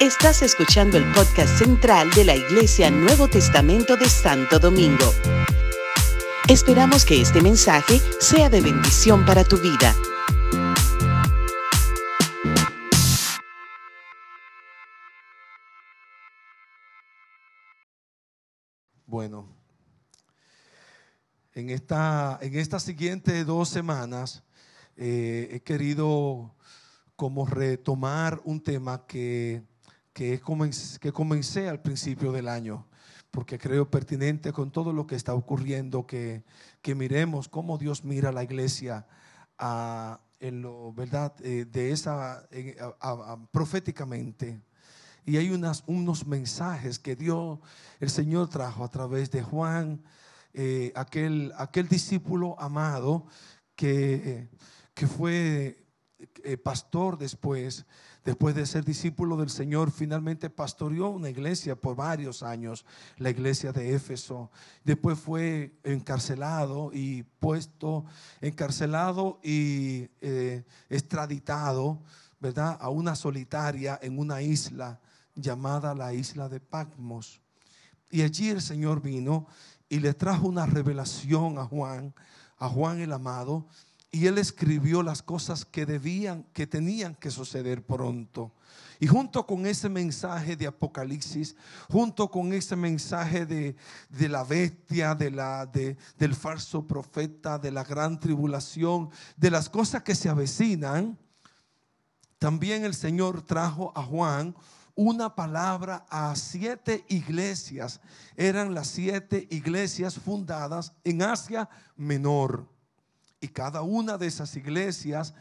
[0.00, 5.12] Estás escuchando el podcast central de la Iglesia Nuevo Testamento de Santo Domingo.
[6.48, 9.94] Esperamos que este mensaje sea de bendición para tu vida.
[19.06, 19.48] Bueno,
[21.54, 24.42] en esta, en estas siguientes dos semanas
[24.96, 26.54] eh, he querido
[27.16, 29.62] como retomar un tema que,
[30.12, 30.40] que,
[31.00, 32.86] que comencé al principio del año,
[33.30, 36.44] porque creo pertinente con todo lo que está ocurriendo, que,
[36.82, 39.06] que miremos cómo Dios mira a la iglesia
[40.40, 41.34] en lo, ¿verdad?
[41.40, 42.48] Eh, de esa,
[43.50, 44.60] proféticamente.
[45.24, 47.58] Y hay unas, unos mensajes que Dios,
[47.98, 50.02] el Señor trajo a través de Juan,
[50.52, 53.26] eh, aquel, aquel discípulo amado
[53.74, 54.48] que,
[54.92, 55.83] que fue
[56.42, 57.86] eh, pastor después,
[58.24, 62.84] después de ser discípulo del Señor, finalmente pastoreó una iglesia por varios años,
[63.18, 64.50] la iglesia de Éfeso.
[64.84, 68.04] Después fue encarcelado y puesto,
[68.40, 72.02] encarcelado y eh, extraditado,
[72.40, 72.76] ¿verdad?
[72.80, 75.00] A una solitaria en una isla
[75.34, 77.40] llamada la isla de Patmos.
[78.10, 79.46] Y allí el Señor vino
[79.88, 82.14] y le trajo una revelación a Juan,
[82.58, 83.66] a Juan el amado,
[84.14, 88.52] y él escribió las cosas que debían, que tenían que suceder pronto.
[89.00, 91.56] Y junto con ese mensaje de Apocalipsis,
[91.90, 93.74] junto con ese mensaje de,
[94.28, 100.04] la bestia, de la, de, del falso profeta, de la gran tribulación, de las cosas
[100.04, 101.18] que se avecinan,
[102.38, 104.54] también el Señor trajo a Juan
[104.94, 108.00] una palabra a siete iglesias.
[108.36, 112.73] Eran las siete iglesias fundadas en Asia Menor.
[113.44, 115.34] Y cada una de esas iglesias,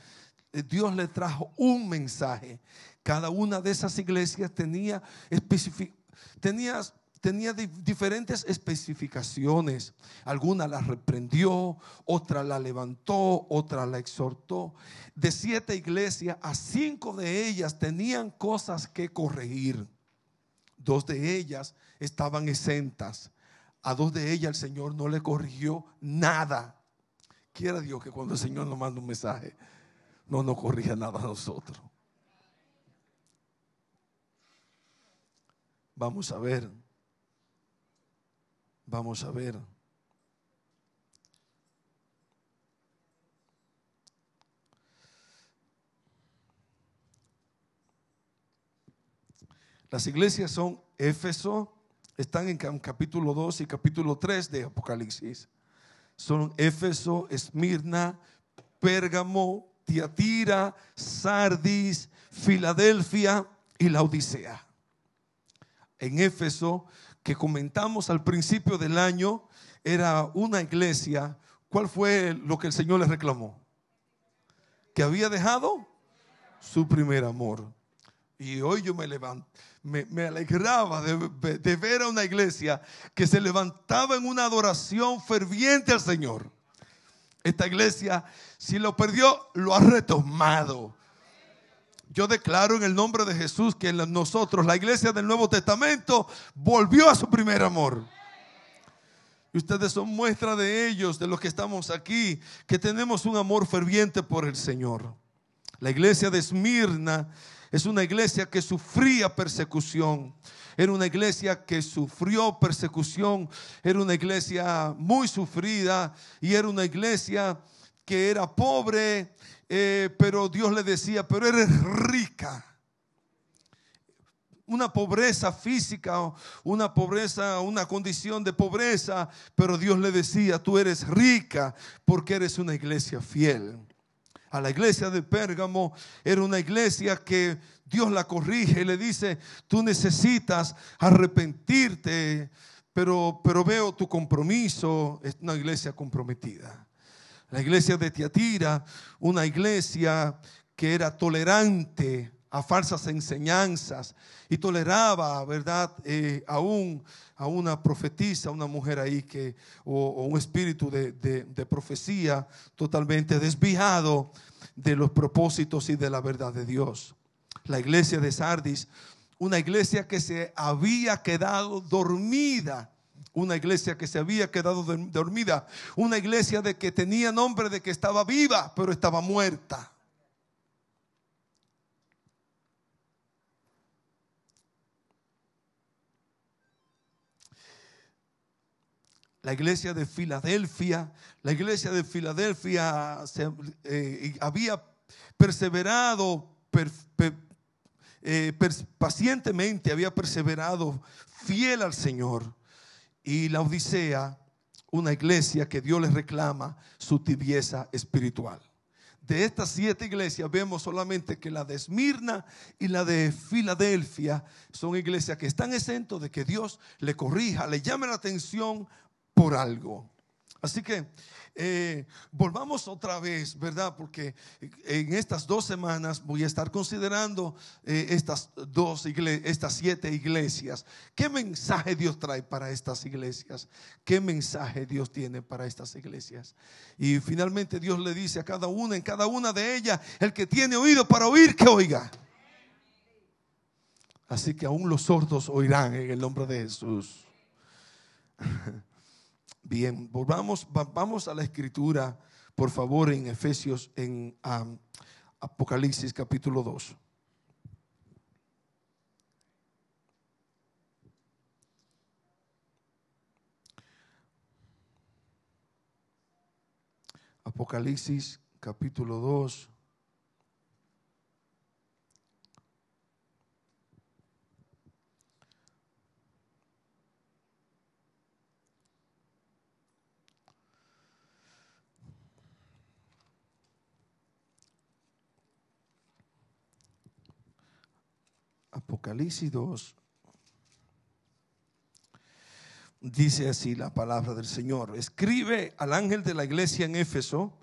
[0.51, 2.59] eh, Dios le trajo un mensaje.
[3.01, 5.01] Cada una de esas iglesias tenía,
[7.85, 9.93] diferentes especificaciones.
[10.25, 14.73] Alguna la reprendió, otra la levantó, otra la exhortó.
[15.15, 19.87] De siete iglesias, a cinco de ellas tenían cosas que corregir.
[20.75, 23.31] Dos de ellas estaban exentas.
[23.81, 26.82] A dos de ellas el Señor no le corrigió nada.
[27.53, 29.55] Quiera Dios que cuando el Señor nos manda un mensaje,
[30.27, 31.79] no nos corrija nada a nosotros.
[35.95, 36.69] Vamos a ver.
[38.87, 39.59] Vamos a ver.
[49.91, 51.71] Las iglesias son Éfeso,
[52.17, 55.47] están en capítulo 2 y capítulo 3 de Apocalipsis
[56.23, 58.17] son Éfeso, Esmirna,
[58.79, 63.45] Pérgamo, Tiatira, Sardis, Filadelfia
[63.77, 64.65] y la Odisea.
[65.99, 66.85] En Éfeso,
[67.23, 69.43] que comentamos al principio del año,
[69.83, 71.37] era una iglesia.
[71.67, 73.59] ¿Cuál fue lo que el Señor le reclamó?
[74.95, 75.85] Que había dejado
[76.61, 77.69] su primer amor.
[78.43, 79.47] Y hoy yo me levanto,
[79.83, 82.81] me, alegraba de, de, ver a una iglesia
[83.13, 86.51] que se levantaba en una adoración ferviente al Señor.
[87.41, 88.25] Esta iglesia,
[88.57, 90.93] si lo perdió, lo ha retomado.
[92.09, 97.09] Yo declaro en el nombre de Jesús que nosotros, la iglesia del Nuevo Testamento, volvió
[97.09, 98.03] a su primer amor.
[99.53, 103.65] Y ustedes son muestra de ellos, de los que estamos aquí, que tenemos un amor
[103.65, 105.15] ferviente por el Señor.
[105.79, 107.29] La iglesia de Esmirna
[107.73, 110.31] es una iglesia que sufría persecución.
[110.77, 113.49] Era una iglesia que sufrió persecución.
[113.81, 116.13] Era una iglesia muy sufrida.
[116.39, 117.59] Y era una iglesia
[118.05, 119.33] que era pobre.
[119.67, 122.63] Eh, pero Dios le decía, pero eres rica
[124.67, 126.31] una pobreza física,
[126.63, 131.75] una pobreza, una condición de pobreza, pero Dios le decía, tú eres rica
[132.05, 133.77] porque eres una iglesia fiel
[134.53, 135.93] a la iglesia de Pérgamo
[136.23, 142.51] era una iglesia que Dios la corrige y le dice, tú necesitas arrepentirte,
[142.93, 146.87] pero, pero veo tu compromiso, es una iglesia comprometida.
[147.49, 148.85] La iglesia de Tiatira,
[149.19, 150.39] una iglesia
[150.75, 154.13] que era tolerante a falsas enseñanzas
[154.47, 155.91] y toleraba, ¿verdad?
[156.05, 157.03] Eh, aún
[157.35, 164.31] a una profetisa, una mujer ahí que, o, un espíritu de, de, profecía totalmente desviado
[164.75, 167.15] de los propósitos y de la verdad de Dios.
[167.63, 168.87] La iglesia de Sardis,
[169.39, 172.91] una iglesia que se había quedado dormida
[173.35, 175.65] una iglesia que se había quedado dormida,
[175.95, 179.92] una iglesia de que tenía nombre de que estaba viva, pero estaba muerta.
[189.43, 191.11] La iglesia de Filadelfia.
[191.43, 193.19] La iglesia de Filadelfia
[193.83, 194.81] eh, había
[195.37, 196.49] perseverado
[198.21, 198.53] eh,
[198.97, 201.01] pacientemente, había perseverado
[201.45, 202.55] fiel al Señor.
[203.21, 204.39] Y la Odisea,
[204.91, 208.61] una iglesia que Dios les reclama su tibieza espiritual
[209.27, 212.45] de estas siete iglesias vemos solamente que la de Esmirna
[212.77, 217.81] y la de Filadelfia son iglesias que están exentos de que Dios le corrija, le
[217.81, 218.87] llame la atención
[219.33, 220.09] por algo.
[220.61, 221.05] Así que
[221.55, 223.95] eh, volvamos otra vez, ¿verdad?
[223.95, 224.33] Porque
[224.85, 227.53] en estas dos semanas voy a estar considerando
[227.83, 230.85] eh, estas dos iglesias, estas siete iglesias.
[231.13, 233.67] ¿Qué mensaje Dios trae para estas iglesias?
[234.03, 236.55] ¿Qué mensaje Dios tiene para estas iglesias?
[236.97, 240.47] Y finalmente Dios le dice a cada una, en cada una de ellas, el que
[240.47, 242.09] tiene oído para oír, que oiga.
[244.27, 247.25] Así que aún los sordos oirán en el nombre de Jesús.
[249.65, 252.19] Bien, volvamos, vamos a la escritura,
[252.53, 254.37] por favor, en Efesios, en
[255.39, 256.97] Apocalipsis capítulo 2.
[267.45, 269.69] Apocalipsis capítulo 2.
[289.13, 289.95] Apocalipsis 2.
[293.01, 294.97] Dice así la palabra del Señor.
[294.97, 297.53] Escribe al ángel de la iglesia en Éfeso,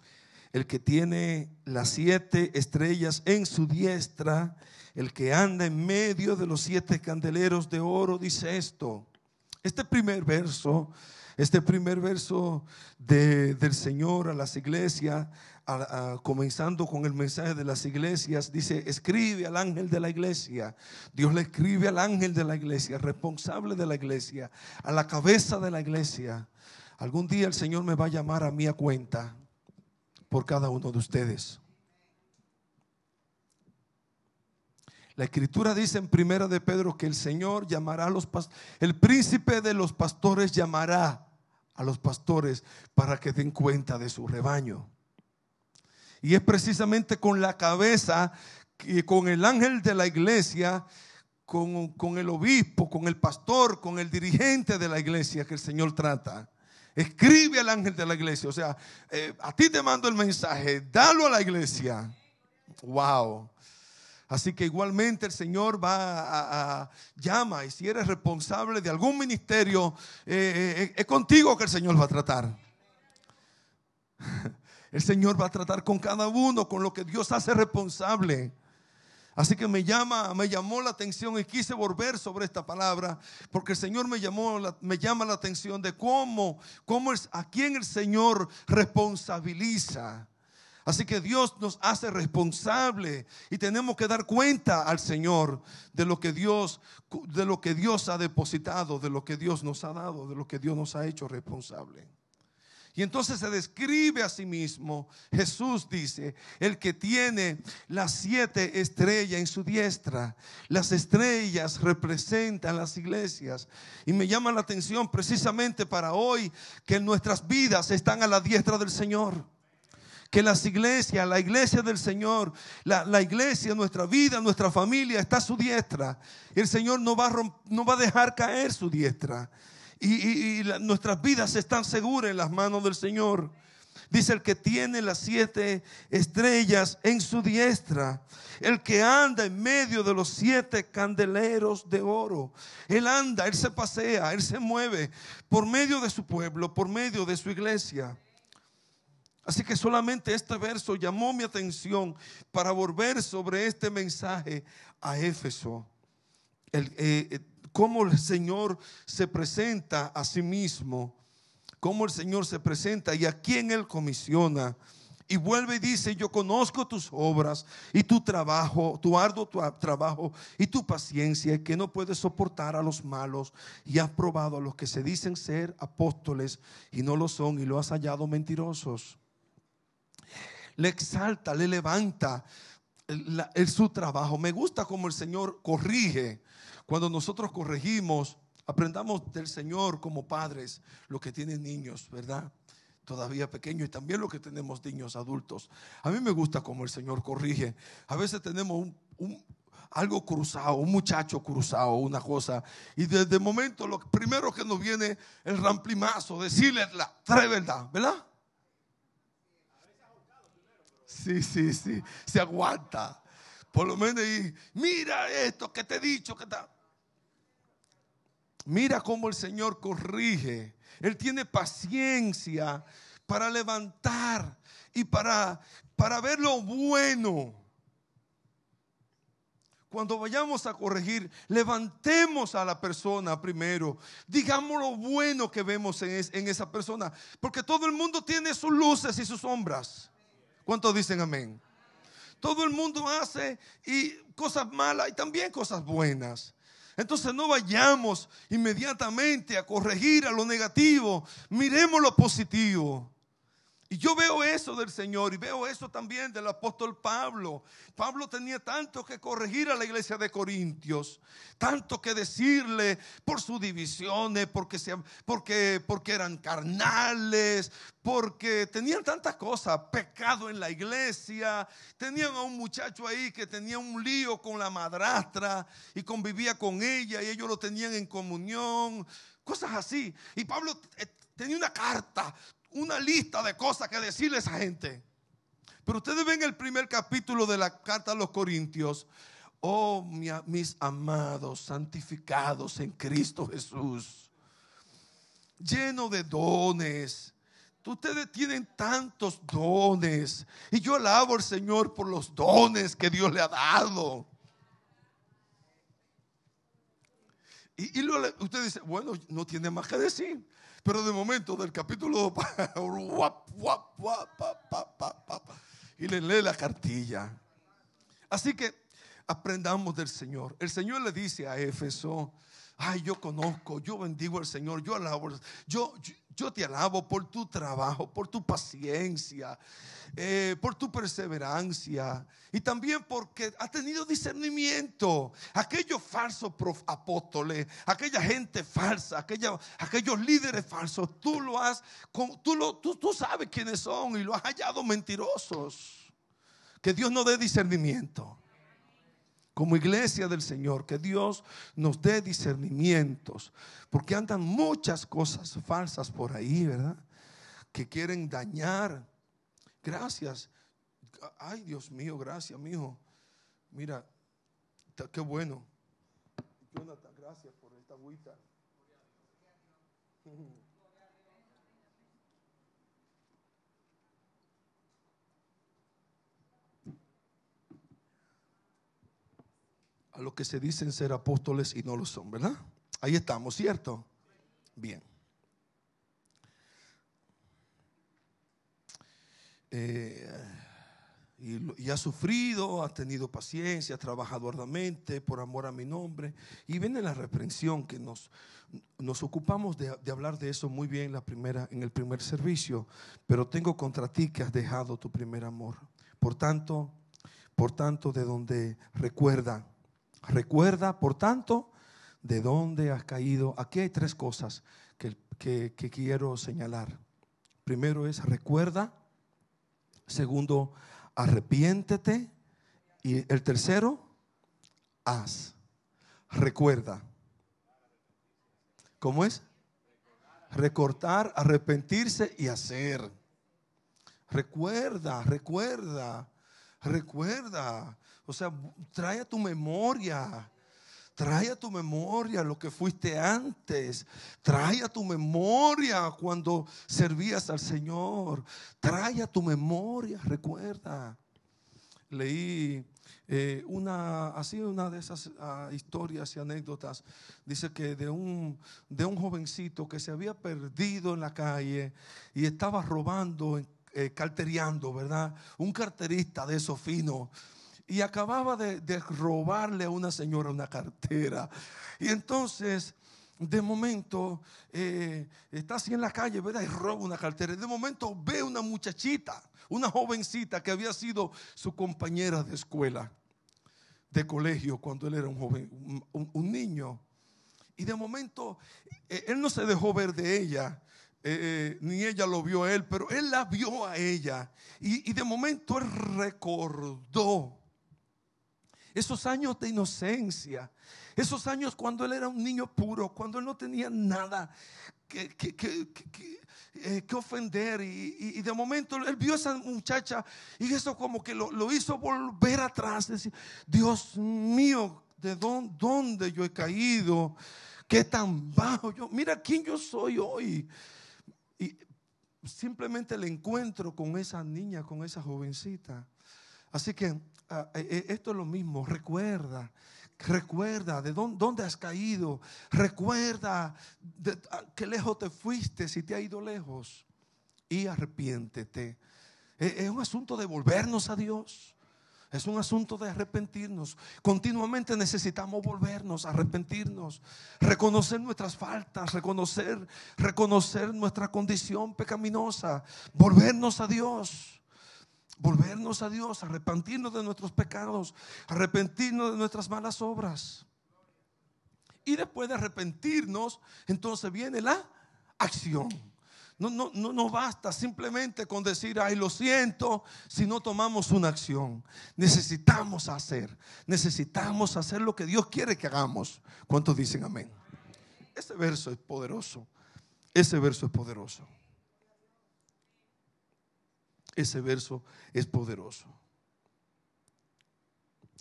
[0.52, 4.56] el que tiene las siete estrellas en su diestra,
[4.94, 9.04] el que anda en medio de los siete candeleros de oro, dice esto.
[9.64, 10.92] Este primer verso,
[11.40, 12.66] este primer verso
[12.98, 15.26] del Señor a las iglesias,
[16.22, 20.76] comenzando con el mensaje de las iglesias, dice, escribe al ángel de la iglesia.
[21.14, 24.50] Dios le escribe al ángel de la iglesia, responsable de la iglesia,
[24.82, 26.46] a la cabeza de la iglesia.
[26.98, 29.34] Algún día el Señor me va a llamar a mí a cuenta
[30.28, 31.58] por cada uno de ustedes.
[35.16, 38.28] La escritura dice en primera de Pedro que el Señor llamará a los
[38.78, 41.29] el príncipe de los pastores llamará
[41.80, 42.62] a los pastores
[42.94, 44.86] para que den cuenta de su rebaño.
[46.20, 48.32] Y es precisamente con la cabeza,
[49.06, 50.84] con el ángel de la iglesia,
[51.46, 55.94] con, el obispo, con el pastor, con el dirigente de la iglesia que el Señor
[55.94, 56.50] trata.
[56.94, 58.50] Escribe al ángel de la iglesia.
[58.50, 58.76] O sea,
[59.10, 62.14] eh, a ti te mando el mensaje, dalo a la iglesia.
[62.82, 63.48] Wow.
[64.30, 69.92] Así que igualmente el Señor va a, llama y si eres responsable de algún ministerio,
[70.24, 72.56] eh, eh, es contigo que el Señor va a tratar.
[74.92, 78.52] El Señor va a tratar con cada uno, con lo que Dios hace responsable.
[79.36, 83.16] Así que me llama, me llamó la atención y quise volver sobre esta palabra,
[83.52, 87.76] porque el Señor me llamó, me llama la atención de cómo, cómo es, a quién
[87.76, 90.26] el Señor responsabiliza.
[90.84, 95.62] Así que Dios nos hace responsable y tenemos que dar cuenta al Señor
[95.92, 96.80] de lo que Dios,
[97.28, 100.46] de lo que Dios ha depositado, de lo que Dios nos ha dado, de lo
[100.48, 102.08] que Dios nos ha hecho responsable.
[102.94, 105.08] Y entonces se describe a sí mismo.
[105.32, 110.36] Jesús dice, el que tiene las siete estrellas en su diestra.
[110.68, 113.68] Las estrellas representan las iglesias.
[114.06, 116.50] Y me llama la atención precisamente para hoy
[116.84, 119.46] que nuestras vidas están a la diestra del Señor
[120.30, 122.52] que las iglesias, la iglesia del Señor,
[122.84, 126.18] la, iglesia, nuestra vida, nuestra familia está a su diestra.
[126.54, 127.30] El Señor no va
[127.66, 129.50] no va a dejar caer su diestra
[130.00, 133.50] y, nuestras vidas están seguras en las manos del Señor.
[134.08, 138.22] Dice el que tiene las siete estrellas en su diestra,
[138.60, 142.52] el que anda en medio de los siete candeleros de oro.
[142.88, 145.10] Él anda, él se pasea, él se mueve
[145.48, 148.16] por medio de su pueblo, por medio de su iglesia.
[149.44, 152.14] Así que solamente este verso llamó mi atención
[152.52, 154.64] para volver sobre este mensaje
[155.00, 155.86] a Éfeso.
[156.72, 157.40] El, eh, eh,
[157.72, 161.14] cómo el Señor se presenta a sí mismo,
[161.78, 164.76] cómo el Señor se presenta y a quién Él comisiona.
[165.26, 170.66] Y vuelve y dice, yo conozco tus obras y tu trabajo, tu arduo trabajo y
[170.66, 173.52] tu paciencia, que no puedes soportar a los malos
[173.84, 176.58] y has probado a los que se dicen ser apóstoles
[176.90, 179.20] y no lo son y lo has hallado mentirosos.
[180.80, 182.44] Le exalta, le levanta
[183.06, 184.38] el, su trabajo.
[184.38, 186.42] Me gusta como el Señor corrige
[186.86, 188.36] cuando nosotros corregimos
[188.70, 192.52] Aprendamos del Señor como padres, los que tienen niños, ¿verdad?
[193.04, 195.68] Todavía pequeños y también los que tenemos niños adultos.
[196.04, 197.74] A mí me gusta como el Señor corrige.
[198.06, 198.86] A veces tenemos
[199.18, 199.44] un,
[199.90, 202.62] algo cruzado, un muchacho cruzado, una cosa.
[202.94, 207.90] Y desde el momento, lo primero que nos viene el ramplimazo, decirle la tres verdad,
[207.92, 208.24] ¿verdad?
[211.22, 213.22] Sí, sí, sí, se aguanta.
[213.72, 216.68] Por lo menos, y, mira esto que te he dicho, que está.
[218.64, 220.74] Mira cómo el Señor corrige.
[221.00, 222.84] Él tiene paciencia
[223.26, 224.58] para levantar
[224.94, 225.60] y para,
[225.96, 227.54] para ver lo bueno.
[229.88, 233.98] Cuando vayamos a corregir, levantemos a la persona primero.
[234.26, 237.12] Digamos lo bueno que vemos en, en esa persona.
[237.40, 240.10] Porque todo el mundo tiene sus luces y sus sombras.
[240.70, 241.60] ¿Cuántos dicen amén?
[242.38, 246.54] Todo el mundo hace y cosas malas y también cosas buenas.
[246.96, 253.10] Entonces no vayamos inmediatamente a corregir a lo negativo, miremos lo positivo.
[253.92, 257.64] Y yo veo eso del Señor y veo eso también del apóstol Pablo.
[257.96, 261.20] Pablo tenía tanto que corregir a la iglesia de Corintios,
[261.58, 264.78] tanto que decirle por sus divisiones, porque,
[265.24, 271.66] porque, porque eran carnales, porque tenían tantas cosas, pecado en la iglesia,
[271.96, 275.66] tenían a un muchacho ahí que tenía un lío con la madrastra
[275.96, 279.04] y convivía con ella y ellos lo tenían en comunión,
[279.42, 280.14] cosas así.
[280.36, 282.32] Y Pablo eh, tenía una carta
[282.72, 285.02] una lista de cosas que decirle a esa gente.
[285.84, 289.06] Pero ustedes ven el primer capítulo de la carta a los Corintios.
[289.60, 290.02] Oh,
[290.46, 294.30] mis amados, santificados en Cristo Jesús,
[295.58, 297.34] lleno de dones.
[297.84, 300.46] Ustedes tienen tantos dones.
[300.70, 304.26] Y yo alabo al Señor por los dones que Dios le ha dado.
[307.76, 308.08] Y, y
[308.38, 310.46] usted dice, bueno, no tiene más que decir.
[310.82, 312.32] Pero de momento, del capítulo
[315.98, 317.30] y le lee la cartilla.
[318.30, 318.74] Así que
[319.26, 320.56] aprendamos del Señor.
[320.58, 322.32] El Señor le dice a Éfeso,
[322.78, 325.30] ay, yo conozco, yo bendigo al Señor, yo alabo,
[325.66, 326.14] yo, yo
[326.48, 329.58] te alabo por tu trabajo, por tu paciencia,
[330.16, 335.32] eh, por tu perseverancia y también porque has tenido discernimiento.
[335.52, 336.54] Aquellos falsos
[336.86, 341.82] apóstoles, aquella gente falsa, aquellos líderes falsos, tú lo has,
[342.42, 346.10] tú, lo, tú, tú sabes quiénes son y lo has hallado mentirosos.
[346.80, 348.39] Que Dios no dé discernimiento
[349.60, 351.44] como iglesia del Señor, que Dios
[351.76, 353.52] nos dé discernimientos,
[353.90, 356.96] porque andan muchas cosas falsas por ahí, ¿verdad?
[357.70, 359.06] Que quieren dañar.
[359.82, 360.48] Gracias.
[361.36, 362.98] Ay, Dios mío, gracias, mi hijo.
[363.70, 364.02] Mira,
[365.12, 365.62] qué bueno.
[367.18, 368.34] Gracias por esta agüita.
[380.20, 382.54] los que se dicen ser apóstoles y no lo son, ¿verdad?
[383.00, 384.04] Ahí estamos, ¿cierto?
[384.74, 385.02] Bien.
[389.70, 390.28] Eh,
[391.38, 396.34] y, ha sufrido, ha tenido paciencia, ha trabajado arduamente por amor a mi nombre.
[396.66, 398.30] Y viene la reprensión que nos,
[398.98, 402.86] nos ocupamos de, de, hablar de eso muy bien la primera, en el primer servicio.
[403.26, 405.76] Pero tengo contra ti que has dejado tu primer amor.
[406.18, 406.90] Por tanto,
[407.54, 409.66] por tanto, de donde recuerda
[410.22, 411.70] Recuerda, por tanto,
[412.22, 413.54] de dónde has caído.
[413.56, 414.62] Aquí hay tres cosas
[415.38, 416.98] que, quiero señalar.
[417.64, 418.92] Primero es recuerda.
[420.06, 420.72] Segundo,
[421.14, 422.30] arrepiéntete.
[423.02, 423.98] Y el tercero,
[425.04, 425.54] haz.
[426.30, 427.02] Recuerda.
[428.98, 429.42] ¿Cómo es?
[430.50, 433.10] Recortar, arrepentirse y hacer.
[434.28, 436.28] Recuerda, recuerda,
[436.82, 437.98] recuerda.
[438.30, 438.52] O sea,
[438.92, 440.48] trae a tu memoria.
[441.16, 444.06] Trae a tu memoria lo que fuiste antes.
[444.40, 448.44] Trae a tu memoria cuando servías al Señor.
[448.78, 451.18] Trae a tu memoria, recuerda.
[452.08, 452.86] Leí
[453.26, 457.02] eh, una, así una de esas ah, historias y anécdotas.
[457.44, 461.92] Dice que de un, de un jovencito que se había perdido en la calle
[462.32, 463.60] y estaba robando,
[463.92, 465.34] eh, carteriando, ¿verdad?
[465.58, 467.28] Un carterista de esos finos
[467.90, 471.50] y acababa de, robarle a una señora una cartera.
[471.98, 472.94] Y entonces,
[473.36, 474.40] de momento,
[474.72, 476.62] eh, está así en la calle, ¿verdad?
[476.62, 477.52] Y roba una cartera.
[477.52, 483.10] Y de momento ve una muchachita, una jovencita que había sido su compañera de escuela,
[484.08, 487.00] de colegio, cuando él era un joven, un, niño.
[487.76, 488.56] y de momento
[489.08, 490.80] eh, él no se dejó ver de ella.
[491.24, 494.52] Eh, ni ella lo vio a él, pero él la vio a ella.
[494.78, 497.59] Y, y de momento él recordó
[498.94, 500.70] esos años de inocencia,
[501.16, 504.50] esos años cuando él era un niño puro, cuando él no tenía nada
[505.06, 506.40] que, que, que,
[506.74, 507.80] eh, ofender.
[507.80, 510.24] Y, de momento él vio a esa muchacha
[510.58, 513.08] y eso como que lo, hizo volver atrás.
[513.08, 513.32] Decir,
[513.66, 517.36] Dios mío, ¿de dónde, yo he caído?
[517.88, 519.08] ¿Qué tan bajo yo?
[519.08, 520.68] Mira quién yo soy hoy.
[521.58, 521.76] Y
[522.44, 526.06] simplemente el encuentro con esa niña, con esa jovencita.
[526.70, 527.20] Así que
[527.74, 528.84] esto es lo mismo.
[528.84, 529.70] Recuerda
[530.26, 532.40] Recuerda de dónde, has caído.
[532.70, 534.38] Recuerda de
[534.74, 537.06] qué lejos te fuiste si te ha ido lejos.
[537.68, 538.98] Y arrepiéntete.
[539.58, 541.74] E, es un asunto de volvernos a Dios.
[542.30, 543.96] Es un asunto de arrepentirnos.
[544.22, 547.22] Continuamente necesitamos volvernos, arrepentirnos,
[547.58, 549.84] reconocer nuestras faltas, reconocer,
[550.16, 554.59] reconocer nuestra condición pecaminosa, volvernos a Dios
[555.40, 558.14] volvernos a Dios, arrepentirnos de nuestros pecados,
[558.46, 560.66] arrepentirnos de nuestras malas obras.
[562.04, 564.84] Y después de arrepentirnos, entonces viene la
[565.38, 565.88] acción.
[566.58, 571.82] No, no, no, basta simplemente con decir, ay, lo siento, si no tomamos una acción.
[572.16, 576.42] Necesitamos hacer, necesitamos hacer lo que Dios quiere que hagamos.
[576.66, 577.50] ¿Cuántos dicen amén?
[578.34, 579.66] Ese verso es poderoso.
[580.34, 581.48] Ese verso es poderoso.
[584.36, 586.06] Ese verso es poderoso.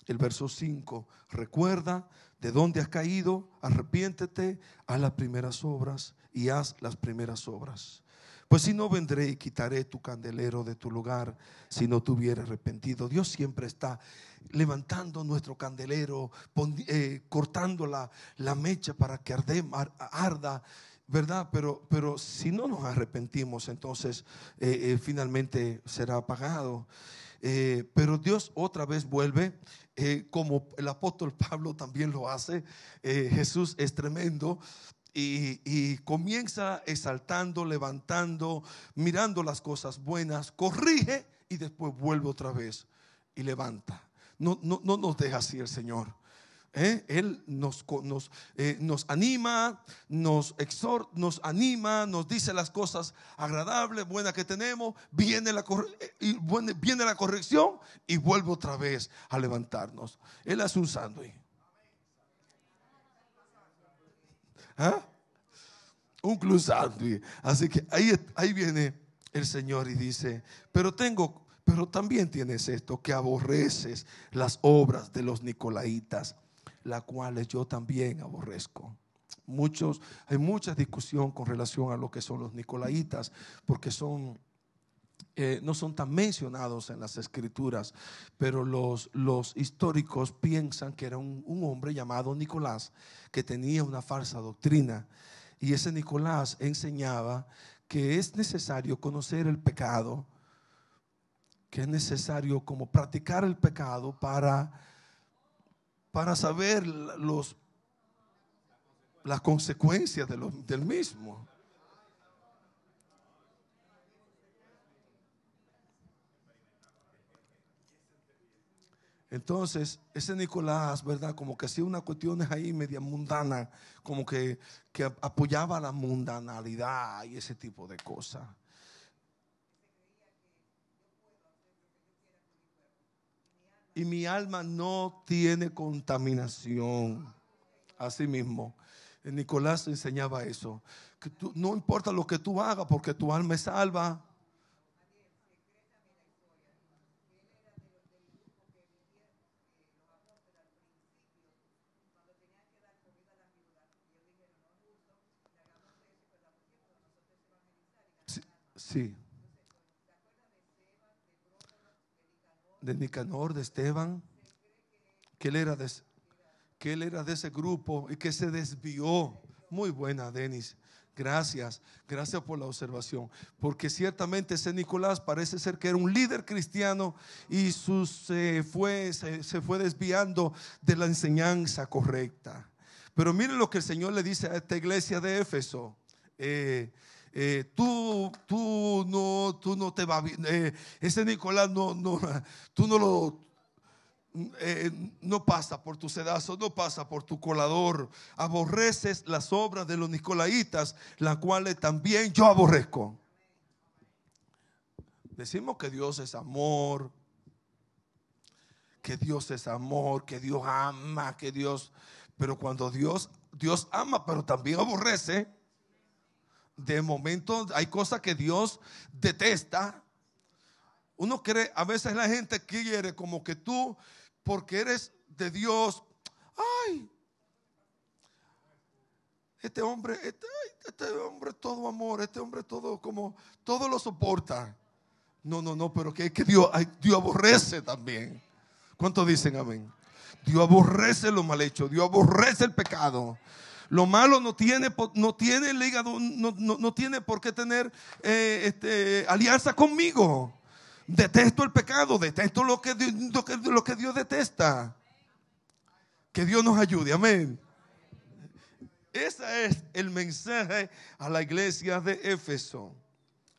[0.08, 2.08] El verso 5, recuerda
[2.39, 8.03] de dónde has caído, arrepiéntete, haz las primeras obras y haz las primeras obras.
[8.50, 11.38] Pues si no vendré y quitaré tu candelero de tu lugar,
[11.69, 13.08] si no te hubiera arrepentido.
[13.08, 14.00] Dios siempre está
[14.50, 16.31] levantando nuestro candelero,
[16.88, 18.10] eh, cortando la,
[18.55, 19.36] mecha para que
[20.00, 20.63] arda
[21.09, 21.50] ¿verdad?
[21.51, 24.24] Pero, pero si no nos arrepentimos, entonces
[24.59, 26.87] eh, eh, finalmente será apagado.
[27.41, 29.57] Eh, pero Dios otra vez vuelve,
[30.29, 32.63] como el apóstol Pablo también lo hace.
[33.03, 34.59] Jesús es tremendo.
[35.11, 42.85] Y, y, comienza exaltando, levantando, mirando las cosas buenas, corrige y después vuelve otra vez
[43.35, 44.07] y levanta.
[44.37, 46.13] No, no, no nos deja así el Señor.
[46.74, 47.03] ¿Eh?
[47.08, 54.08] Él nos, nos, eh, nos, anima, nos exhorta, nos anima, nos dice las cosas agradables,
[54.08, 55.66] buenas que tenemos, viene la,
[56.20, 56.38] eh,
[56.79, 60.20] viene la corrección y vuelve otra vez a levantarnos.
[60.46, 61.34] Él hace un sándwich.
[64.77, 65.03] ¿Ah?
[66.22, 67.24] Un club sándwich.
[67.42, 68.94] Así que ahí, ahí viene
[69.34, 75.24] el Señor y dice, pero tengo, pero también tienes esto, que aborreces las obras de
[75.24, 76.36] los nicolaitas
[76.83, 78.96] las cuales yo también aborrezco.
[79.46, 83.31] Muchos, hay mucha discusión con relación a lo que son los nicolaitas,
[83.65, 84.39] porque son,
[85.35, 87.94] eh, no son tan mencionados en las escrituras,
[88.37, 92.92] pero los, los históricos piensan que era un, un hombre llamado Nicolás,
[93.31, 95.07] que tenía una falsa doctrina.
[95.59, 97.48] Y ese Nicolás enseñaba
[97.87, 100.27] que es necesario conocer el pecado,
[101.70, 104.88] que es necesario como practicar el pecado para
[106.11, 107.55] para saber los,
[109.24, 111.48] las consecuencias de del mismo.
[119.31, 121.35] Entonces, ese Nicolás, ¿verdad?
[121.35, 123.69] Como que hacía unas cuestiones ahí media mundana,
[124.01, 124.57] como que,
[124.91, 128.48] que apoyaba la mundanalidad y ese tipo de cosas.
[134.00, 137.27] Y mi alma no tiene contaminación.
[137.98, 138.74] Así mismo,
[139.25, 140.81] Nicolás enseñaba eso.
[141.20, 144.24] Que no importa lo que tú hagas porque tu alma es salva.
[158.75, 159.19] sí.
[162.81, 164.24] De Nicanor, de Esteban,
[165.37, 165.89] que él era de,
[166.77, 169.39] que él era de ese grupo y que se desvió.
[169.70, 170.75] Muy buena, Denis.
[171.20, 173.29] Gracias, gracias por la observación.
[173.59, 177.13] Porque ciertamente ese Nicolás parece ser que era un líder cristiano
[177.50, 182.70] y se, fue, se, fue desviando de la enseñanza correcta.
[183.15, 185.98] Pero miren lo que el Señor le dice a esta iglesia de Éfeso.
[186.37, 186.94] Eh,
[187.33, 190.44] eh, tú, tú, no, tú no te va bien.
[190.48, 192.20] Eh, ese Nicolás no, no,
[192.74, 193.50] tú no lo,
[194.59, 198.09] eh, no pasa por tu sedazo, no pasa por tu colador.
[198.35, 203.18] Aborreces las obras de los nicolaitas, las cuales también yo aborrezco.
[205.35, 207.11] Decimos que Dios es amor,
[209.01, 211.92] que Dios es amor, que Dios ama, que Dios,
[212.37, 215.48] pero cuando Dios, Dios ama, pero también aborrece,
[216.85, 218.79] de momento hay cosas que Dios
[219.11, 220.01] detesta.
[221.18, 223.98] Uno cree, a veces la gente quiere como que tú,
[224.44, 226.03] porque eres de Dios,
[226.87, 227.09] ay,
[229.61, 230.48] este hombre, este,
[230.85, 234.75] este hombre todo amor, este hombre todo como, todo lo soporta.
[235.44, 236.70] No, no, no, pero que, que Dios,
[237.01, 238.42] Dios aborrece también.
[238.98, 239.92] ¿Cuántos dicen amén?
[240.46, 243.37] Dios aborrece lo mal hecho, Dios aborrece el pecado.
[243.89, 249.25] Lo malo no tiene, no tiene el hígado, no, tiene por qué tener eh, este,
[249.27, 250.53] alianza conmigo.
[251.07, 252.93] Detesto el pecado, detesto lo que,
[253.33, 254.95] lo que, lo que Dios detesta.
[256.31, 257.59] Que Dios nos ayude, amén.
[259.11, 262.95] Ese es el mensaje a la iglesia de Éfeso.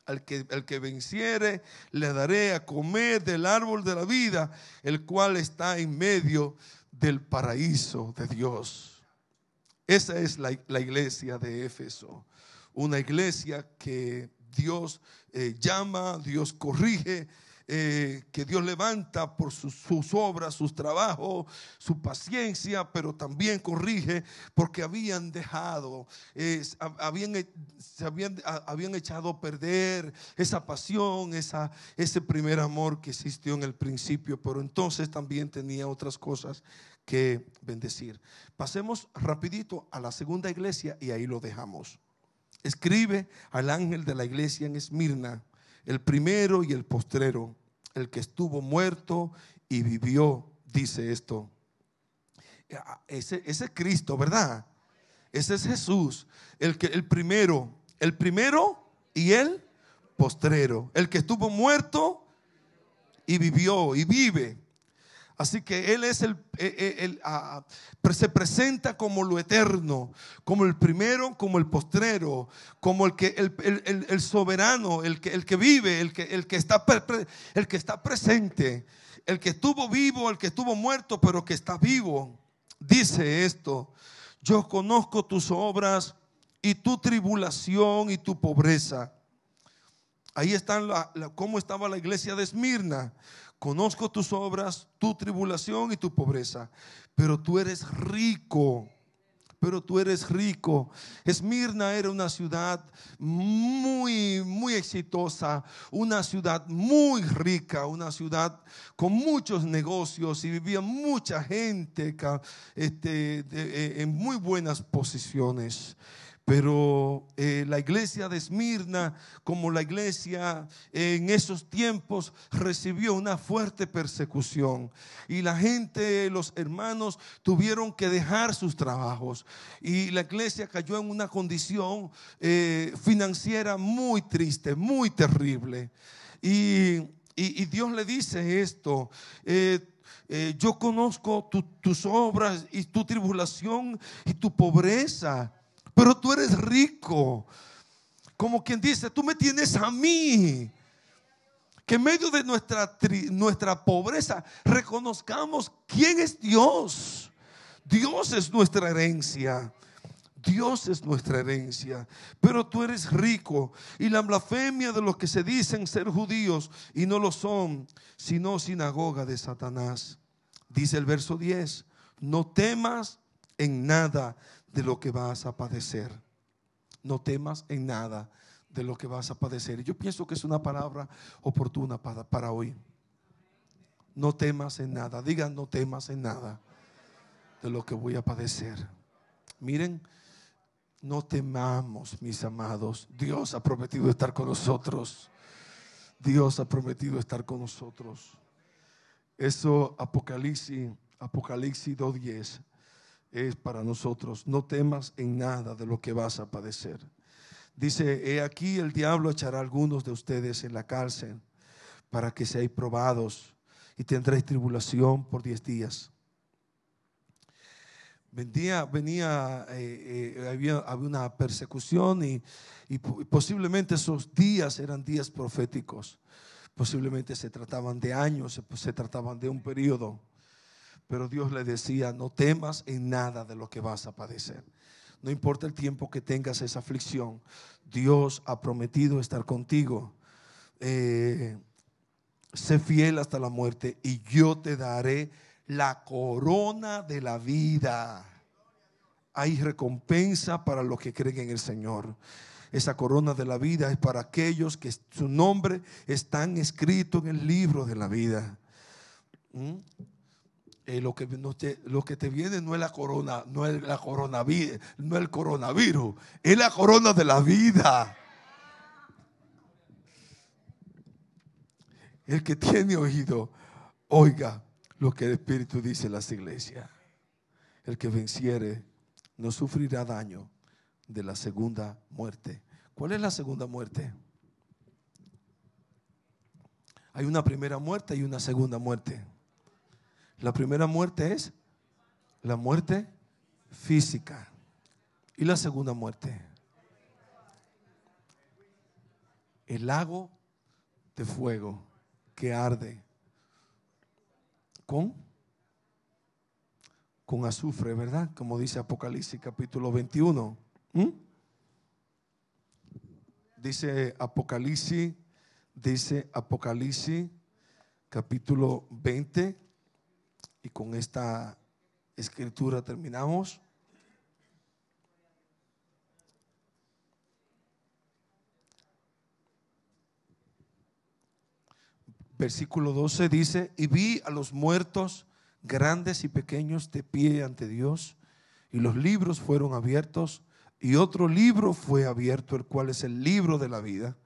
[0.05, 5.05] Al que, el que venciere, le daré a comer del árbol de la vida, el
[5.05, 6.55] cual está en medio
[6.91, 9.00] del paraíso de Dios.
[9.91, 12.25] Esa es la, iglesia de Éfeso.
[12.73, 15.01] Una iglesia que Dios
[15.33, 17.27] eh, llama, Dios corrige,
[17.73, 21.45] eh, que Dios levanta por sus, obras, sus trabajos,
[21.77, 26.05] su paciencia, pero también corrige porque habían dejado,
[26.99, 27.33] habían,
[27.77, 33.63] se habían, habían, echado a perder esa pasión, esa, ese primer amor que existió en
[33.63, 36.63] el principio, pero entonces también tenía otras cosas
[37.05, 38.19] que bendecir.
[38.57, 41.99] Pasemos rapidito a la segunda iglesia y ahí lo dejamos.
[42.63, 45.41] Escribe al ángel de la iglesia en Esmirna,
[45.85, 47.55] el primero y el postrero,
[47.95, 49.31] el que estuvo muerto
[49.69, 51.49] y vivió, dice esto.
[53.07, 54.65] Ese, ese es Cristo, ¿verdad?
[55.31, 56.27] Ese es Jesús,
[56.59, 59.63] el que el primero, el primero y el
[60.17, 62.25] postrero, el que estuvo muerto
[63.25, 64.60] y vivió y vive.
[65.41, 67.65] Así que Él es el, eh, ah,
[68.11, 70.11] se presenta como lo eterno,
[70.43, 72.47] como el primero, como el postrero,
[72.79, 76.85] como el que el, soberano, el que, el que vive, el que, el, que está,
[77.55, 78.85] el que está presente,
[79.25, 82.39] el que estuvo vivo, el que estuvo muerto, pero que está vivo.
[82.79, 83.91] Dice esto:
[84.43, 86.13] Yo conozco tus obras
[86.61, 89.11] y tu tribulación y tu pobreza.
[90.35, 93.11] Ahí está cómo estaba la iglesia de Esmirna
[93.61, 96.71] conozco tus obras, tu tribulación y tu pobreza,
[97.13, 98.89] pero tú eres rico.
[99.59, 100.89] Pero tú eres rico.
[101.23, 102.83] Esmirna era una ciudad
[103.19, 108.59] muy, muy exitosa, una ciudad muy rica, una ciudad
[108.95, 112.17] con muchos negocios y vivía mucha gente
[112.73, 115.95] este, eh, en muy buenas posiciones.
[116.45, 123.85] Pero eh, la iglesia de Esmirna, como la iglesia en esos tiempos, recibió una fuerte
[123.85, 124.91] persecución.
[125.27, 129.45] Y la gente, los hermanos, tuvieron que dejar sus trabajos.
[129.81, 135.91] Y la iglesia cayó en una condición eh, financiera muy triste, muy terrible.
[136.41, 137.07] Y,
[137.71, 139.09] Dios le dice esto.
[139.45, 139.79] Eh,
[140.57, 141.49] yo conozco
[141.81, 145.51] tus obras y tu tribulación y tu pobreza
[145.93, 147.45] pero tú eres rico.
[148.37, 150.71] Como quien dice, tú me tienes a mí.
[151.85, 152.97] Que en medio de nuestra,
[153.31, 157.31] nuestra pobreza reconozcamos quién es Dios.
[157.83, 159.71] Dios es nuestra herencia.
[160.43, 162.07] Dios es nuestra herencia,
[162.39, 167.05] pero tú eres rico y la blasfemia de los que se dicen ser judíos y
[167.05, 170.17] no lo son, sino sinagoga de Satanás.
[170.67, 171.85] Dice el verso 10,
[172.21, 173.19] no temas
[173.57, 174.35] en nada,
[174.73, 176.11] de lo que vas a padecer.
[177.03, 178.29] No temas en nada
[178.69, 179.83] de lo que vas a padecer.
[179.83, 181.09] Yo pienso que es una palabra
[181.41, 182.75] oportuna para, para hoy.
[184.15, 185.21] No temas en nada.
[185.21, 186.59] Digan, no temas en nada
[187.61, 188.87] de lo que voy a padecer.
[189.59, 190.01] Miren,
[191.01, 193.07] no temamos, mis amados.
[193.17, 195.29] Dios ha prometido estar con nosotros.
[196.19, 198.37] Dios ha prometido estar con nosotros.
[199.37, 202.61] Eso, Apocalipsis, Apocalipsis 2.10
[203.31, 204.45] es para nosotros.
[204.47, 206.99] No temas en nada de lo que vas a padecer.
[207.75, 211.41] Dice, he aquí el diablo echará a algunos de ustedes en la cárcel
[212.09, 213.55] para que seáis probados
[213.97, 216.11] y tendréis tribulación por diez días.
[218.33, 222.41] Venía, venía eh, eh, había, había, una persecución y,
[222.87, 226.19] y posiblemente esos días eran días proféticos.
[226.75, 230.19] Posiblemente se trataban de años, se trataban de un periodo.
[231.11, 234.63] Pero Dios le decía, no temas en nada de lo que vas a padecer.
[235.21, 237.41] No importa el tiempo que tengas esa aflicción,
[237.91, 240.13] Dios ha prometido estar contigo.
[240.79, 241.57] Eh,
[242.53, 245.29] sé fiel hasta la muerte y yo te daré
[245.67, 248.25] la corona de la vida.
[249.33, 252.15] Hay recompensa para los que creen en el Señor.
[252.71, 257.47] Esa corona de la vida es para aquellos que su nombre están escrito en el
[257.47, 258.57] libro de la vida.
[259.51, 259.79] ¿Mm?
[260.91, 263.97] Eh, lo, que, te, lo que te viene no es la corona, no es la
[263.97, 268.17] coronavirus, no es el coronavirus, es la corona de la vida.
[272.25, 273.53] El que tiene oído,
[274.09, 274.61] oiga
[274.97, 276.89] lo que el Espíritu dice en las iglesias.
[277.85, 278.83] El que venciere
[279.37, 280.51] no sufrirá daño
[281.07, 282.63] de la segunda muerte.
[282.93, 284.13] ¿Cuál es la segunda muerte?
[287.13, 289.30] Hay una primera muerte y una segunda muerte.
[290.41, 291.53] La primera muerte es
[292.41, 293.07] la muerte
[293.69, 294.51] física.
[295.37, 296.41] Y la segunda muerte,
[299.67, 300.29] el lago
[301.15, 301.83] de fuego
[302.35, 303.03] que arde
[304.87, 305.13] con,
[307.25, 308.31] con azufre, ¿verdad?
[308.33, 310.57] Como dice Apocalipsis capítulo 21.
[310.93, 311.07] ¿Mm?
[313.57, 315.13] Dice Apocalipsis,
[315.75, 317.29] dice Apocalipsis
[318.09, 319.60] capítulo 20
[320.63, 321.57] y con esta
[322.15, 323.61] escritura terminamos.
[332.37, 335.27] Versículo 12 dice, y vi a los muertos
[335.61, 338.17] grandes y pequeños de pie ante Dios,
[338.71, 340.41] y los libros fueron abiertos,
[340.79, 344.17] y otro libro fue abierto, el cual es el libro de la vida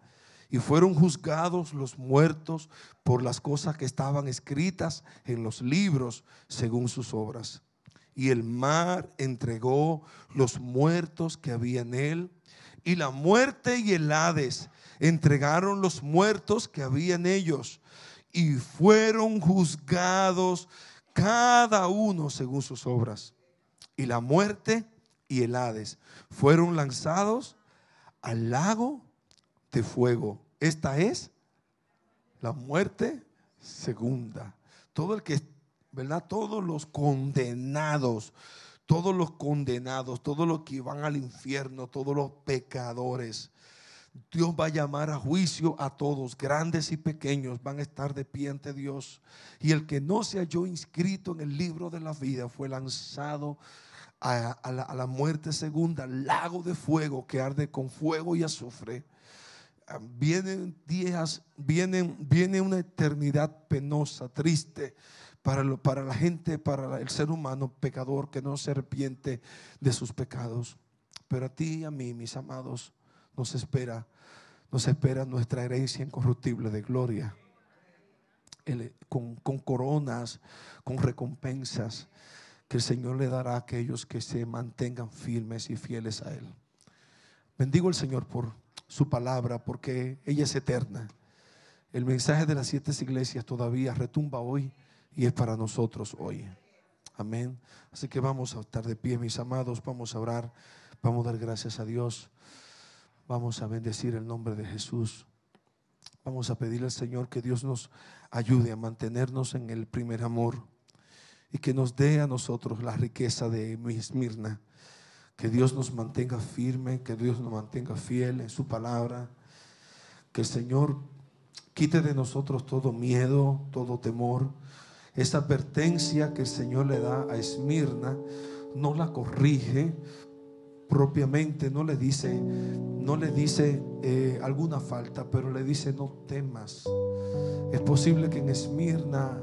[0.50, 2.70] y fueron juzgados los muertos
[3.04, 7.62] por las cosas que estaban escritas en los libros según sus obras.
[8.14, 10.04] Y el mar entregó
[10.34, 12.32] los muertos que había en él,
[12.84, 17.82] y la muerte y el Hades entregaron los muertos que había en ellos,
[18.32, 20.70] y fueron juzgados
[21.14, 23.34] cada uno según sus obras.
[23.98, 24.86] Y la muerte
[25.28, 25.98] y el Hades
[26.30, 27.56] fueron lanzados
[28.22, 29.05] al lago
[29.76, 30.40] de fuego.
[30.60, 31.30] Esta es
[32.42, 33.22] la muerte
[33.60, 34.56] segunda.
[34.94, 35.42] Todo el que,
[35.92, 36.24] ¿verdad?
[36.28, 38.34] Todos los condenados,
[38.86, 43.52] todos los condenados, todos los que van al infierno, todos los pecadores.
[44.32, 48.24] Dios va a llamar a juicio a todos, grandes y pequeños, van a estar de
[48.24, 49.22] pie ante Dios.
[49.60, 53.58] Y el que no se halló inscrito en el libro de la vida fue lanzado
[54.22, 59.04] a, la, a la muerte segunda, lago de fuego que arde con fuego y azufre
[60.18, 64.96] vienen días, viene una eternidad penosa, triste
[65.42, 69.42] para, para la gente, para el ser humano pecador que no se arrepiente
[69.80, 70.78] de sus pecados.
[71.28, 72.94] Pero a ti y a mí, mis amados,
[73.38, 74.08] nos espera,
[74.72, 77.36] nos espera nuestra herencia incorruptible de gloria.
[79.08, 80.42] con, con coronas,
[80.84, 82.08] con recompensas
[82.68, 86.52] que el Señor le dará a aquellos que se mantengan firmes y fieles a Él.
[87.58, 88.65] Bendigo al Señor por
[88.96, 91.10] su palabra porque ella es eterna.
[91.92, 94.72] El mensaje de las siete iglesias todavía retumba hoy
[95.18, 96.48] y es para nosotros hoy.
[97.18, 97.60] Amén.
[97.92, 100.54] Así que vamos a estar de pie, mis amados, vamos a orar,
[101.04, 102.30] vamos a dar gracias a Dios,
[103.28, 105.26] vamos a bendecir el nombre de Jesús.
[106.24, 107.90] Vamos a pedirle al Señor que Dios nos
[108.32, 110.66] ayude a mantenernos en el primer amor
[111.52, 114.62] y que nos dé a nosotros la riqueza de Esmirna
[115.36, 119.30] que Dios nos mantenga firme, que Dios nos mantenga fiel en su palabra.
[120.32, 120.98] Que el Señor
[121.74, 124.50] quite de nosotros todo miedo, todo temor.
[125.14, 128.18] Esa advertencia que el Señor le da a Esmirna,
[128.76, 129.94] no la corrige
[130.90, 136.86] propiamente, no le dice, no le dice eh, alguna falta, pero le dice no temas.
[137.74, 139.38] Es posible que en Esmirna,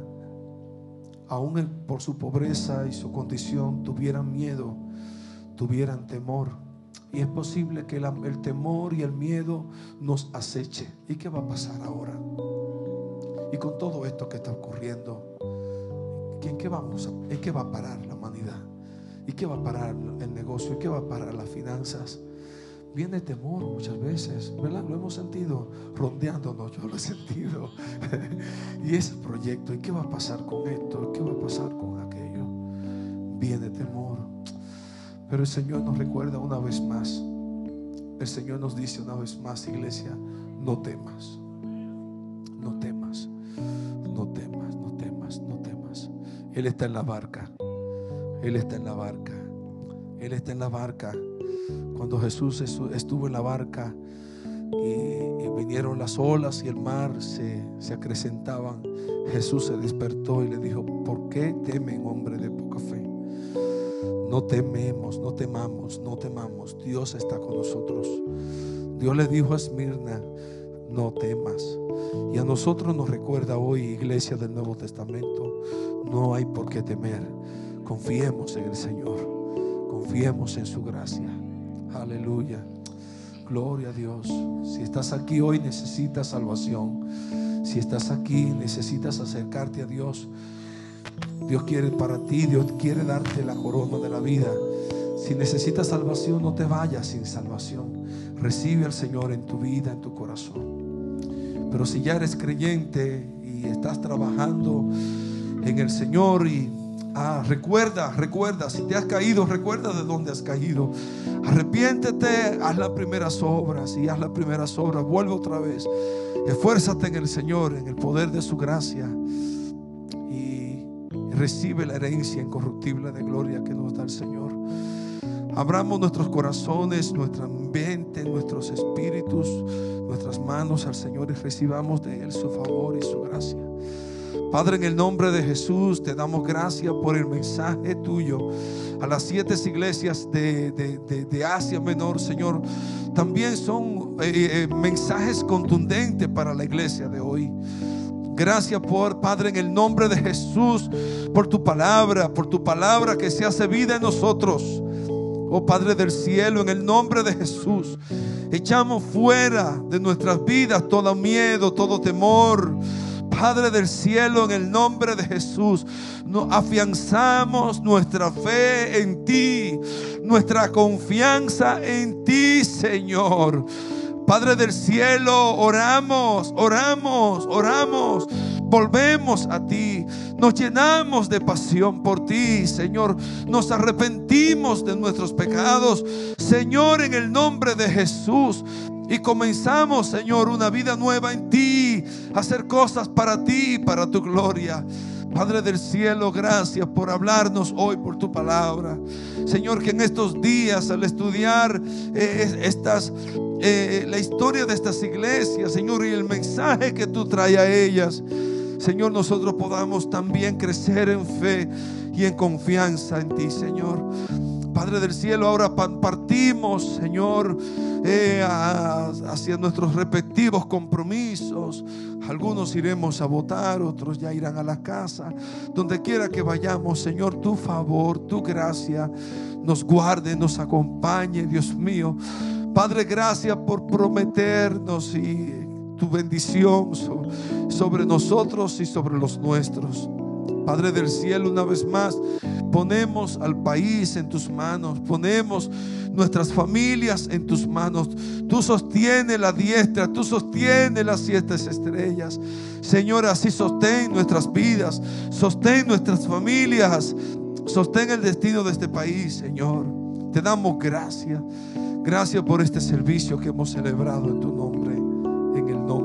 [1.29, 4.77] aún por su pobreza y su condición, tuvieran miedo
[5.57, 6.51] tuvieran temor.
[7.13, 9.67] Y es posible que el, temor y el miedo
[10.01, 10.89] nos aceche.
[11.09, 12.19] ¿Y qué va a pasar ahora?
[13.53, 15.37] Y con todo esto que está ocurriendo,
[16.43, 18.63] ¿en qué, vamos ¿en qué va a parar la humanidad?
[19.27, 20.75] ¿Y qué va a parar el negocio?
[20.75, 22.19] ¿Y qué va a parar las finanzas?
[22.95, 24.85] Viene temor muchas veces, ¿verdad?
[24.87, 27.71] Lo hemos sentido rondeándonos, yo lo he sentido.
[28.85, 31.11] y ese proyecto, ¿y qué va a pasar con esto?
[31.13, 32.45] ¿Qué va a pasar con aquello?
[33.39, 34.19] Viene temor.
[35.33, 37.25] Pero el Señor nos recuerda una vez más.
[38.21, 40.15] El Señor nos dice una vez más, iglesia,
[40.61, 41.41] no temas.
[42.61, 43.31] No temas.
[44.15, 46.11] No temas, no temas, no temas.
[46.53, 47.51] Él está en la barca.
[48.43, 49.33] Él está en la barca.
[50.21, 51.15] Él está en la barca.
[51.97, 53.95] Cuando Jesús estuvo en la barca
[54.85, 58.83] y, vinieron las olas y el mar se, se acrecentaban,
[59.29, 62.62] Jesús se despertó y le dijo, ¿por qué temen hombre de?
[64.33, 66.75] No tememos, no temamos, no temamos.
[66.83, 68.09] Dios está con nosotros.
[68.99, 70.23] Dios le dijo a Esmirna,
[70.89, 71.63] no temas.
[72.33, 75.61] Y a nosotros nos recuerda hoy, iglesia del Nuevo Testamento,
[76.11, 77.21] no hay por qué temer.
[77.85, 79.19] Confiemos en el Señor.
[79.91, 81.29] Confiemos en su gracia.
[81.93, 82.65] Aleluya.
[83.47, 84.33] Gloria a Dios.
[84.65, 87.07] Si estás aquí hoy necesitas salvación.
[87.67, 90.27] Si estás aquí necesitas acercarte a Dios.
[91.47, 94.53] Dios quiere para ti, Dios quiere darte la corona de la vida.
[95.17, 98.05] Si necesitas salvación, no te vayas sin salvación.
[98.37, 101.69] Recibe al Señor en tu vida, en tu corazón.
[101.71, 104.89] Pero si ya eres creyente y estás trabajando
[105.65, 106.71] en el Señor y
[107.15, 110.91] Ah, recuerda, recuerda, si te has caído, recuerda de dónde has caído.
[111.45, 115.05] Arrepiéntete, haz las primeras obras y haz las primeras obras.
[115.05, 115.85] Vuelve otra vez.
[116.47, 119.07] Esfuérzate en el Señor, en el poder de su gracia.
[121.43, 124.53] Recibe la herencia incorruptible de gloria que nos da el Señor.
[125.57, 129.49] Abramos nuestros corazones, nuestra mente, nuestros espíritus,
[130.07, 133.59] nuestras manos al Señor y recibamos de Él su favor y su gracia.
[134.53, 138.51] Padre, en el nombre de Jesús te damos gracias por el mensaje tuyo
[139.01, 142.63] a las siete iglesias de, Asia Menor, Señor.
[143.17, 147.51] También son eh, eh, mensajes contundentes para la iglesia de hoy.
[148.35, 150.91] Gracias por, Padre, en el nombre de Jesús,
[151.35, 154.63] por tu palabra, por tu palabra que se hace vida en nosotros.
[155.51, 157.99] Oh Padre del cielo, en el nombre de Jesús,
[158.51, 162.75] echamos fuera de nuestras vidas todo miedo, todo temor
[163.43, 165.85] Padre del cielo, en el nombre de Jesús,
[166.25, 169.81] nos afianzamos nuestra fe en ti,
[170.23, 173.65] nuestra confianza en ti, Señor.
[174.27, 178.27] Padre del cielo, oramos, oramos, oramos.
[178.63, 180.07] Volvemos a ti.
[180.39, 183.17] Nos llenamos de pasión por ti, Señor.
[183.47, 186.05] Nos arrepentimos de nuestros pecados.
[186.39, 188.65] Señor, en el nombre de Jesús.
[189.11, 192.05] Y comenzamos, Señor, una vida nueva en ti.
[192.35, 194.83] Hacer cosas para ti, para tu gloria.
[195.35, 198.99] Padre del cielo, gracias por hablarnos hoy por tu palabra.
[199.47, 201.81] Señor, que en estos días al estudiar
[202.15, 203.13] eh, estas,
[203.61, 208.23] eh, la historia de estas iglesias, Señor, y el mensaje que tú traes a ellas,
[208.79, 211.69] Señor, nosotros podamos también crecer en fe
[212.13, 214.03] y en confianza en ti, Señor.
[214.75, 217.57] Padre del cielo, ahora partimos, Señor,
[218.05, 218.43] eh,
[219.27, 221.85] hacia nuestros respectivos compromisos.
[222.29, 225.33] Algunos iremos a votar, otros ya irán a la casa.
[225.75, 229.11] Donde quiera que vayamos, Señor, tu favor, tu gracia
[229.63, 232.17] nos guarde, nos acompañe, Dios mío.
[232.75, 235.53] Padre, gracias por prometernos y
[235.99, 236.91] tu bendición
[237.69, 240.09] sobre nosotros y sobre los nuestros.
[240.65, 242.17] Padre del cielo, una vez más,
[242.73, 245.71] ponemos al país en tus manos, ponemos
[246.13, 248.09] nuestras familias en tus manos.
[248.49, 252.41] Tú sostienes la diestra, tú sostienes las siete estrellas.
[252.81, 257.15] Señor, así sostén nuestras vidas, sostén nuestras familias,
[257.67, 259.87] sostén el destino de este país, Señor.
[260.33, 261.41] Te damos gracias.
[262.03, 266.02] Gracias por este servicio que hemos celebrado en tu nombre, en el nombre